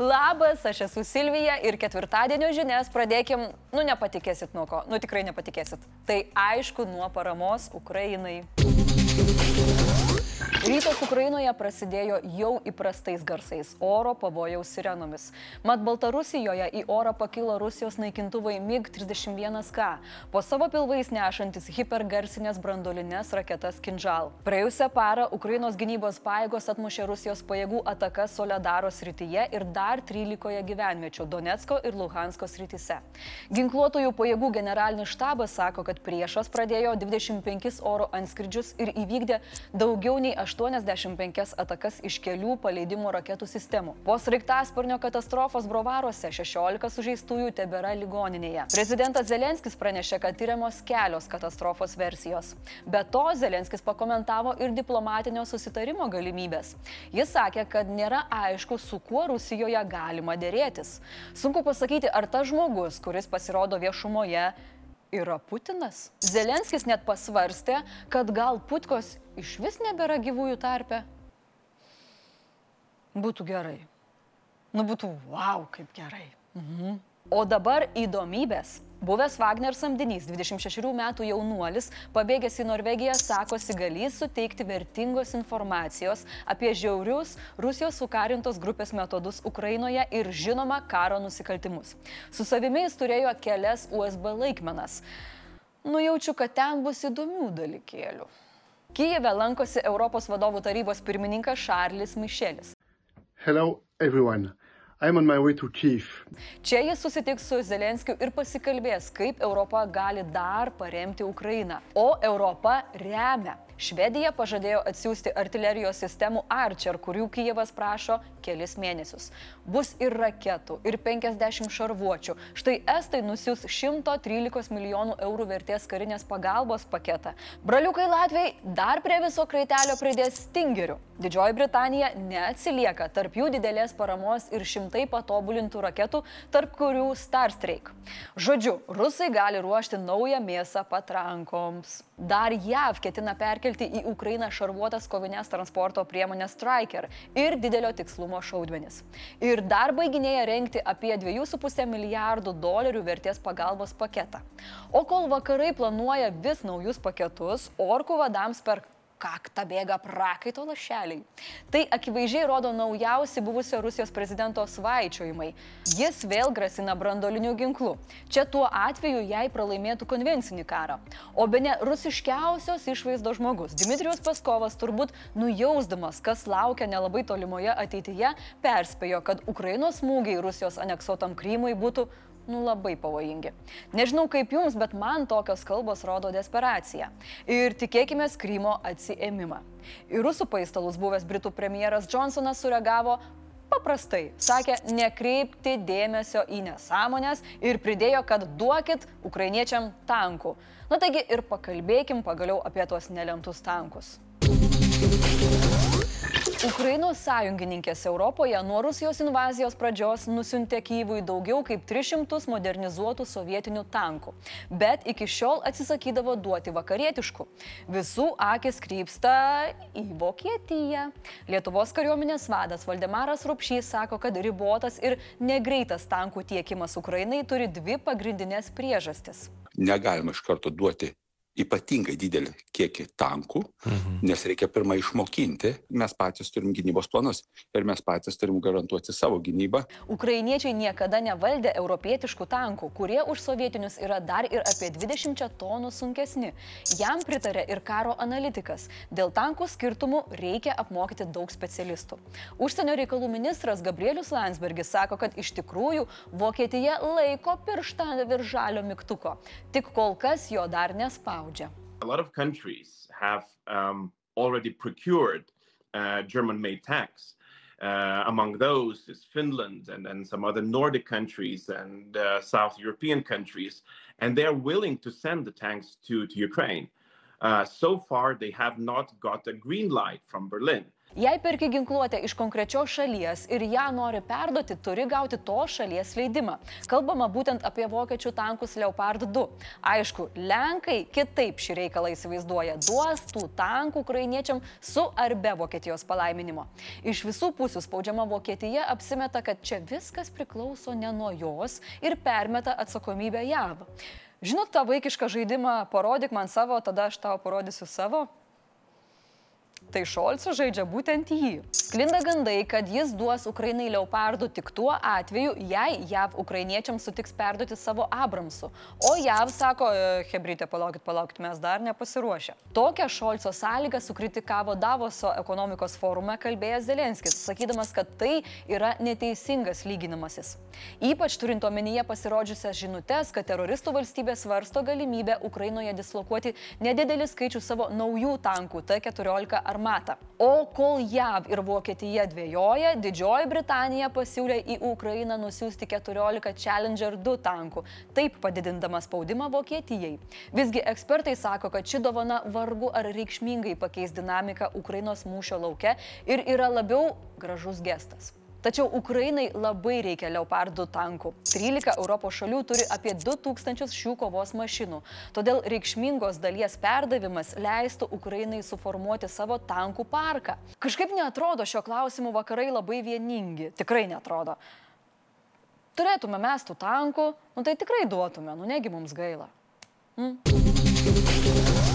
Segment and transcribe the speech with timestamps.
[0.00, 3.42] Labas, aš esu Silvija ir ketvirtadienio žinias pradėkim,
[3.76, 5.84] nu nepatikėsit nuo ko, nu tikrai nepatikėsit.
[6.08, 8.38] Tai aišku, nuo paramos Ukrainai.
[10.40, 15.32] Rytas Ukrainoje prasidėjo jau įprastais garsais- oro pavojaus sirenomis.
[15.64, 19.98] Mat Baltarusijoje į orą pakilo Rusijos naikintuvai MiG-31K,
[20.32, 24.30] po savo pilvais nešantis hipergarsinės brandolinės raketas Kinžal.
[24.44, 31.28] Praėjusią parą Ukrainos gynybos pajėgos atmušė Rusijos pajėgų atakas Soledaro srityje ir dar 13 gyvenviečių-
[31.34, 32.98] Donetsko ir Luhansko srityse.
[33.52, 39.40] Ginkluotojų pajėgų generalinis štabas sako, kad priešas pradėjo 25 oro antskridžius ir įvykdė
[39.74, 43.94] daugiau nei 8 85 atakas iš kelių paleidimo raketų sistemų.
[44.04, 48.66] Po sraigtasparnio katastrofos Brovaruose 16 sužeistųjų tebėra ligoninėje.
[48.74, 52.54] Prezidentas Zelenskis pranešė, kad tyriamos kelios katastrofos versijos.
[52.86, 56.74] Be to, Zelenskis pakomentavo ir diplomatinio susitarimo galimybės.
[57.14, 60.98] Jis sakė, kad nėra aišku, su kuo Rusijoje galima dėrėtis.
[61.34, 64.50] Sunku pasakyti, ar tas žmogus, kuris pasirodo viešumoje,
[65.12, 66.08] yra Putinas.
[66.24, 67.80] Zelenskis net pasvarstė,
[68.12, 71.02] kad gal Putkos iš vis nebėra gyvųjų tarpe.
[73.14, 73.78] Būtų gerai.
[74.72, 76.28] Nu būtų, wow, kaip gerai.
[76.54, 77.00] Mhm.
[77.28, 78.80] O dabar įdomybės.
[79.00, 86.74] Buvęs Wagner samdinys, 26 metų jaunuolis, pabėgęs į Norvegiją, sakosi galys suteikti vertingos informacijos apie
[86.76, 91.94] žiaurius Rusijos sukarintos grupės metodus Ukrainoje ir žinoma karo nusikaltimus.
[92.28, 95.00] Su savimi jis turėjo kelias USB laikmenas.
[95.88, 98.28] Nujaučiu, kad ten bus įdomių dalykėlių.
[98.92, 102.74] Kijeve lankosi Europos vadovų tarybos pirmininkas Šarlis Mišelis.
[103.46, 104.52] Hello everyone.
[106.62, 111.78] Čia jis susitiks su Zelenskiu ir pasikalbės, kaip Europa gali dar paremti Ukrainą.
[111.96, 113.56] O Europa remia.
[113.80, 119.30] Švedija pažadėjo atsiųsti artilerijos sistemų Archer, kurių Kijevas prašo kelis mėnesius.
[119.64, 122.34] Bus ir raketų, ir 50 šarvuočių.
[122.60, 127.32] Štai Estai nusiūs 113 milijonų eurų vertės karinės pagalbos paketą.
[127.64, 130.98] Braliukai Latvijai dar prie viso kraitelio pridės stingerių.
[131.20, 137.92] Didžioji Britanija neatsilieka, tarp jų didelės paramos ir šimtai patobulintų raketų, tarp kurių Starstreak.
[138.40, 142.00] Žodžiu, rusai gali ruošti naują mėsą patrankoms.
[142.16, 147.06] Dar JAV ketina perkelti į Ukrainą šarvuotas kovinės transporto priemonės Striker
[147.38, 149.02] ir didelio tikslumo šaudmenis.
[149.40, 154.42] Ir dar baiginėja renkti apie 2,5 milijardų dolerių vertės pagalbos paketą.
[154.92, 158.82] O kol vakarai planuoja vis naujus paketus, orkų vadams per
[159.20, 161.20] kaktą bėga prakaito lašeliai.
[161.70, 165.52] Tai akivaizdžiai rodo naujausi buvusio Rusijos prezidento svaičiojimai.
[165.98, 167.96] Jis vėl grasina brandoliniu ginklu.
[168.32, 170.98] Čia tuo atveju jai pralaimėtų konvencinį karą.
[171.34, 178.32] O be ne rusiškiausios išvaizdo žmogus Dmitrijus Paskovas turbūt nujausdamas, kas laukia nelabai tolimoje ateityje,
[178.64, 182.08] perspėjo, kad Ukrainos smūgiai Rusijos aneksuotam Krymui būtų
[182.50, 183.54] nu labai pavojingi.
[183.96, 187.10] Nežinau kaip jums, bet man tokios kalbos rodo desperaciją.
[187.46, 189.60] Ir tikėkime Krymo atsiemimą.
[190.12, 193.18] Į rusų paistalus buvęs Britų premjeras Johnsonas sureagavo
[193.70, 194.30] paprastai.
[194.40, 200.56] Sakė, nekreipti dėmesio į nesąmonės ir pridėjo, kad duokit ukrainiečiam tankų.
[200.90, 204.18] Na taigi ir pakalbėkim pagaliau apie tuos nelemtus tankus.
[206.60, 214.34] Ukrainos sąjungininkės Europoje nuo Rusijos invazijos pradžios nusintė Kyivui daugiau kaip 300 modernizuotų sovietinių tankų,
[214.82, 217.46] bet iki šiol atsisakydavo duoti vakarietiškų.
[217.96, 219.32] Visų akis krypsta
[219.96, 221.06] į Vokietiją.
[221.48, 227.96] Lietuvos kariuomenės vadas Valdemaras Rupšys sako, kad ribotas ir negreitas tankų tiekimas Ukrainai turi dvi
[228.04, 229.48] pagrindinės priežastis.
[229.80, 231.14] Negalima iš karto duoti
[231.64, 234.18] ypatingai didelį kiekį tankų, mhm.
[234.26, 235.72] nes reikia pirmą išmokinti.
[236.00, 237.42] Mes patys turim gynybos planus
[237.76, 239.82] ir mes patys turim garantuoti savo gynybą.
[240.10, 246.52] Ukrainiečiai niekada nevaldė europietiškų tankų, kurie už sovietinius yra dar ir apie 20 tonų sunkesni.
[246.98, 248.88] Jam pritarė ir karo analitikas.
[249.12, 252.18] Dėl tankų skirtumų reikia apmokyti daug specialistų.
[252.58, 256.06] Užsienio reikalų ministras Gabrielius Landsbergis sako, kad iš tikrųjų
[256.40, 259.36] Vokietija laiko pirštą virš žalio mygtuko.
[259.74, 261.49] Tik kol kas jo dar nespaudžia.
[262.02, 265.44] A lot of countries have um, already procured
[265.94, 267.34] uh, German made tanks.
[267.82, 273.22] Uh, among those is Finland and, and some other Nordic countries and uh, South European
[273.22, 273.82] countries,
[274.18, 276.88] and they're willing to send the tanks to, to Ukraine.
[277.40, 280.84] Uh, so far, they have not got a green light from Berlin.
[281.16, 286.54] Jei perki ginkluotę iš konkrečios šalies ir ją nori perduoti, turi gauti to šalies leidimą.
[286.86, 289.42] Kalbama būtent apie vokiečių tankus Leopard 2.
[289.90, 292.78] Aišku, Lenkai kitaip šį reikalą įsivaizduoja.
[292.86, 296.68] Duos tų tankų ukrainiečiam su ar be Vokietijos palaiminimo.
[297.02, 302.78] Iš visų pusių spaudžiama Vokietija apsimeta, kad čia viskas priklauso ne nuo jos ir permeta
[302.78, 303.82] atsakomybę JAV.
[304.46, 308.28] Žinot tą vaikišką žaidimą, parodyk man savo, tada aš tau parodysiu savo?
[309.90, 311.64] Tai Šolcas žaidžia būtent jį.
[311.74, 317.74] Sklinda gandai, kad jis duos Ukrainai leopardų tik tuo atveju, jei JAV ukrainiečiams sutiks perduoti
[317.74, 318.68] savo Abramsų.
[319.08, 322.54] O JAV sako, e, Hebrytė, palaukit, palaukit, mes dar nepasiruošę.
[322.76, 330.54] Tokią Šolco sąlygą sukritikavo Davoso ekonomikos forume kalbėjęs Zelenskis, sakydamas, kad tai yra neteisingas lyginimasis.
[331.02, 337.90] Ypač turint omenyje pasirodžiusias žinutės, kad teroristų valstybė svarsto galimybę Ukrainoje dislokuoti nedidelį skaičių savo
[337.90, 340.14] naujų tankų T-14 armatą.
[340.38, 347.36] O kol JAV ir Vokietija dvėjoja, Didžioji Britanija pasiūlė į Ukrainą nusiųsti 14 Challenger 2
[347.44, 347.84] tankų,
[348.14, 350.18] taip padidindama spaudimą Vokietijai.
[350.52, 355.96] Visgi ekspertai sako, kad ši dovana vargu ar reikšmingai pakeis dinamiką Ukrainos mūšio lauke
[356.26, 358.39] ir yra labiau gražus gestas.
[358.60, 361.32] Tačiau Ukrainai labai reikia Leopardų tankų.
[361.48, 365.00] 13 Europos šalių turi apie 2000 šių kovos mašinų.
[365.36, 370.58] Todėl reikšmingos dalies perdavimas leistų Ukrainai suformuoti savo tankų parką.
[370.76, 373.72] Kažkaip netrodo šio klausimu vakarai labai vieningi.
[373.80, 374.58] Tikrai netrodo.
[375.96, 379.48] Turėtume mes tų tankų, nu tai tikrai duotume, nu negi mums gaila.
[380.20, 381.89] Mm.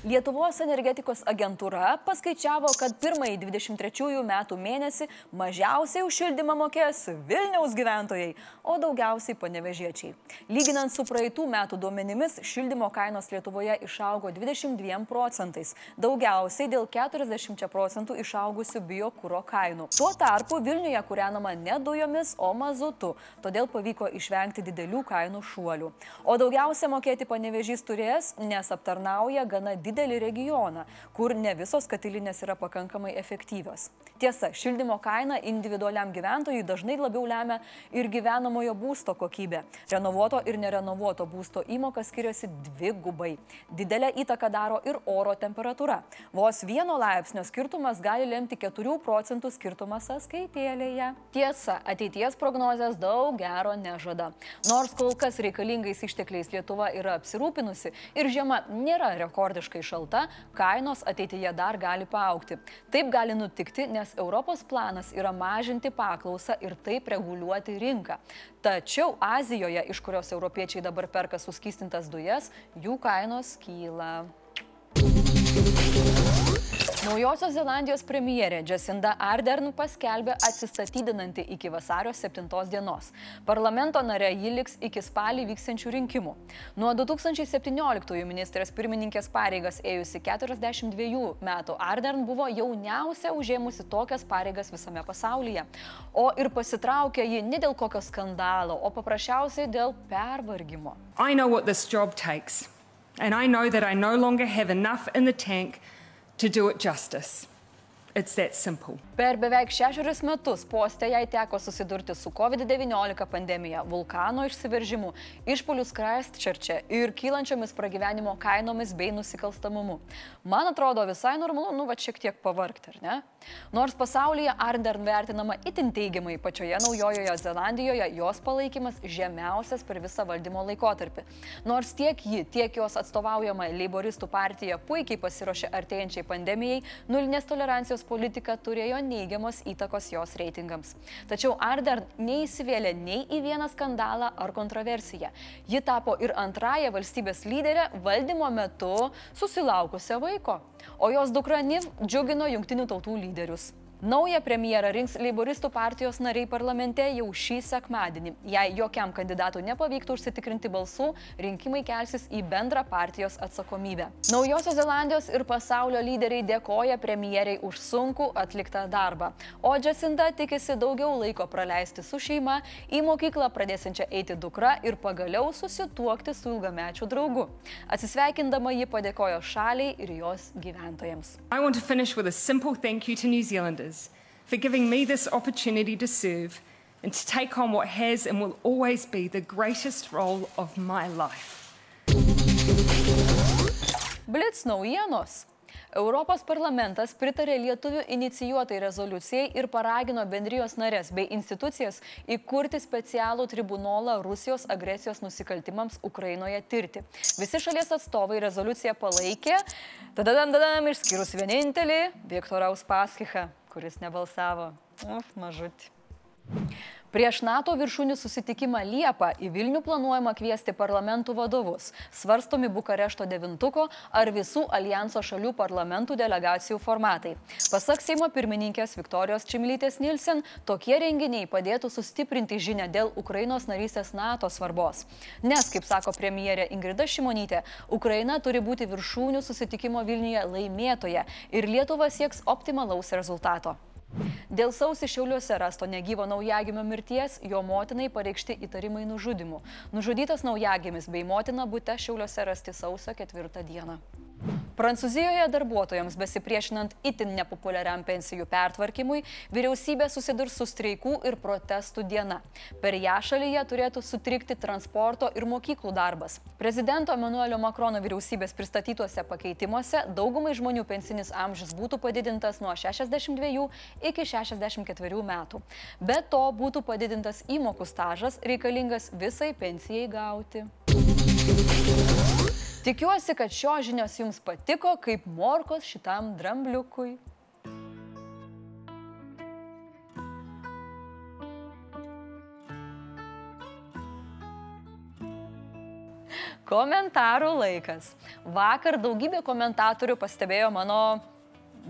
[0.00, 5.06] Lietuvos energetikos agentūra paskaičiavo, kad pirmąjį 23 metų mėnesį
[5.36, 8.30] mažiausiai už šildymą mokės Vilniaus gyventojai,
[8.64, 10.14] o daugiausiai panevežiečiai.
[10.48, 18.16] Lyginant su praeitų metų duomenimis, šildymo kainos Lietuvoje išaugo 22 procentais, daugiausiai dėl 40 procentų
[18.24, 19.90] išaugusių biokūro kainų.
[19.98, 23.12] Tuo tarpu Vilniuje kūrenama ne dujomis, o mazutu,
[23.44, 25.92] todėl pavyko išvengti didelių kainų šuolių.
[26.24, 32.40] O daugiausia mokėti panevežys turės, nes aptarnauja gana didelį didelį regioną, kur ne visos katilinės
[32.46, 33.90] yra pakankamai efektyvios.
[34.20, 37.58] Tiesa, šildymo kaina individualiam gyventojui dažnai labiau lemia
[37.96, 39.62] ir gyvenamojo būsto kokybė.
[39.90, 43.30] Renovuoto ir nerenovuoto būsto įmoka skiriasi dvi gubai.
[43.76, 46.02] Didelę įtaką daro ir oro temperatūra.
[46.36, 51.14] Vos vieno laipsnio skirtumas gali lemti 4 procentų skirtumą sąskaitėlėje.
[51.34, 54.30] Tiesa, ateities prognozijas daug gero nežada.
[54.68, 61.02] Nors kol kas reikalingais ištekliais Lietuva yra apsirūpinusi ir žiema nėra rekordiškai visiškai šalta, kainos
[61.06, 62.58] ateityje dar gali paaukti.
[62.90, 68.18] Taip gali nutikti, nes Europos planas yra mažinti paklausą ir taip reguliuoti rinką.
[68.62, 74.26] Tačiau Azijoje, iš kurios europiečiai dabar perka suskystintas dujas, jų kainos kyla.
[77.00, 83.06] Naujosios Zelandijos premjerė Jacinda Ardern paskelbė atsistatydinanti iki vasario 7 dienos.
[83.46, 86.34] Parlamento narė ji liks iki spalį vyksiančių rinkimų.
[86.76, 95.00] Nuo 2017 ministrės pirmininkės pareigas ėjusi 42 metų Ardern buvo jauniausia užėmusi tokias pareigas visame
[95.06, 95.64] pasaulyje.
[96.12, 100.98] O ir pasitraukė ji ne dėl kokio skandalo, o paprasčiausiai dėl pervargimo.
[101.16, 102.68] I know what this job takes.
[103.18, 105.80] And I know that I no longer have enough in the tank
[106.40, 107.46] to do it justice.
[109.16, 115.12] Per beveik šešerius metus postė jai teko susidurti su COVID-19 pandemija, vulkano išsiveržimu,
[115.48, 119.98] išpolius Christchurch'e ir kylančiomis pragyvenimo kainomis bei nusikalstamumu.
[120.44, 123.16] Man atrodo visai normalu, nu va šiek tiek pavargti, ar ne?
[123.72, 130.64] Nors pasaulyje Ardern vertinama itin teigiamai, pačioje Naujojoje Zelandijoje jos palaikymas žemiausias per visą valdymo
[130.68, 131.24] laikotarpį.
[131.68, 138.56] Nors tiek ji, tiek jos atstovaujama Leiboristų partija puikiai pasiruošė artėjančiai pandemijai, nulinės tolerancijos politika
[138.58, 140.94] turėjo neigiamos įtakos jos reitingams.
[141.30, 145.32] Tačiau Ardern neįsivėlė nei į vieną skandalą ar kontroversiją.
[145.70, 150.60] Ji tapo ir antrąją valstybės lyderę valdymo metu susilaukusią vaiko,
[150.98, 153.70] o jos dukra Niv džiugino jungtinių tautų lyderius.
[154.02, 158.30] Naują premjerą rinks Leiboristų partijos nariai parlamente jau šį sekmadienį.
[158.48, 164.06] Jei jokiam kandidatui nepavyktų užsitikrinti balsų, rinkimai kelsis į bendrą partijos atsakomybę.
[164.32, 169.34] Naujosios Zelandijos ir pasaulio lyderiai dėkoja premjeriai už sunkų atliktą darbą.
[169.60, 175.52] O Jacinda tikisi daugiau laiko praleisti su šeima, į mokyklą pradėsinčią eiti dukra ir pagaliau
[175.52, 177.50] susituokti su ilgamečiu draugu.
[177.92, 181.36] Atsisveikindama ji padėkojo šaliai ir jos gyventojams.
[183.90, 184.10] Leaders
[184.46, 186.60] for giving me this opportunity to serve
[187.02, 191.08] and to take on what has and will always be the greatest role of my
[191.08, 191.74] life.
[194.26, 195.46] Blitz naujienos.
[195.94, 201.98] Europos parlamentas pritarė lietuvių inicijuotai rezoliucijai ir paragino bendrijos narės bei institucijas
[202.30, 207.02] įkurti specialų tribunolą Rusijos agresijos nusikaltimams Ukrainoje tirti.
[207.38, 209.58] Visi šalies atstovai rezoliuciją palaikė,
[210.14, 214.72] tada dandadam išskyrus vienintelį Viktorą Uspaskichą, kuris nebalsavo.
[215.06, 215.90] Uf, mažutį.
[217.10, 221.88] Prieš NATO viršūnių susitikimą Liepą į Vilnių planuojama kviesti parlamentų vadovus.
[222.14, 227.34] Svarstomi Bukarešto devintuko ar visų alijanso šalių parlamentų delegacijų formatai.
[227.72, 234.46] Pasak Seimo pirmininkės Viktorijos Čimlytės Nilsen, tokie renginiai padėtų sustiprinti žinę dėl Ukrainos narystės NATO
[234.46, 235.02] svarbos.
[235.42, 242.06] Nes, kaip sako premjerė Ingrida Šimonytė, Ukraina turi būti viršūnių susitikimo Vilniuje laimėtoje ir Lietuva
[242.06, 243.80] sieks optimalaus rezultato.
[244.50, 249.62] Dėl sausį Šiauliuose rasto negyvo naujagimio mirties jo motinai pareikšti įtarimai nužudimu.
[249.94, 254.00] Nužudytas naujagimis bei motina būte Šiauliuose rasti sausio ketvirtą dieną.
[254.80, 259.20] Prancūzijoje darbuotojams besipriešinant itin nepopuliariam pensijų pertvarkymui,
[259.52, 262.38] vyriausybė susidurs su streikų ir protestų diena.
[262.80, 266.38] Per ją šalyje turėtų sutrikti transporto ir mokyklų darbas.
[266.56, 273.68] Prezidento Emanuelio Makrono vyriausybės pristatytuose pakeitimuose daugumai žmonių pensinis amžius būtų padidintas nuo 62
[274.00, 275.60] iki 64 metų.
[276.00, 280.64] Be to būtų padidintas įmokų stažas reikalingas visai pensijai gauti.
[282.80, 287.18] Tikiuosi, kad šios žinios jums patiko kaip morkos šitam drambliukui.
[296.70, 298.14] Komentarų laikas.
[298.48, 301.02] Vakar daugybė komentatorių pastebėjo mano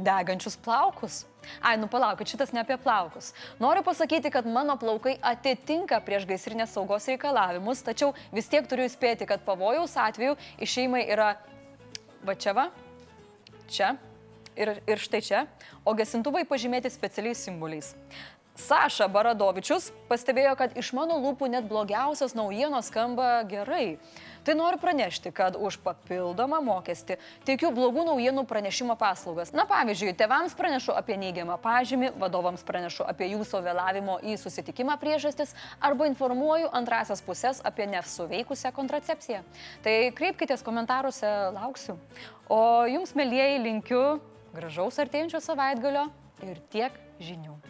[0.04, 1.24] degančius plaukus.
[1.64, 3.32] Ai, nu palaukit, šitas ne apie plaukus.
[3.62, 9.28] Noriu pasakyti, kad mano plaukai atitinka prieš gaisrinės saugos reikalavimus, tačiau vis tiek turiu įspėti,
[9.28, 11.34] kad pavojaus atveju išeimai yra
[12.26, 12.68] va čia va,
[13.72, 13.94] čia
[14.56, 15.46] ir, ir štai čia,
[15.84, 17.94] o gesintuvai pažymėti specialiais simboliais.
[18.60, 23.96] Saša Baradovičius pastebėjo, kad iš mano lūpų net blogiausios naujienos skamba gerai.
[24.44, 29.52] Tai noriu pranešti, kad už papildomą mokestį teikiu blogų naujienų pranešimo paslaugas.
[29.56, 35.52] Na pavyzdžiui, tevams pranešu apie neigiamą pažymį, vadovams pranešu apie jūsų vėlavimo į susitikimą priežastis
[35.80, 39.42] arba informuoju antrasias pusės apie nesuveikusią kontracepciją.
[39.84, 41.98] Tai kreipkitės komentaruose, lauksiu.
[42.48, 44.04] O jums, mėlyjeji, linkiu
[44.54, 46.08] gražaus artėjančio savaitgalio
[46.46, 47.60] ir tiek žinių.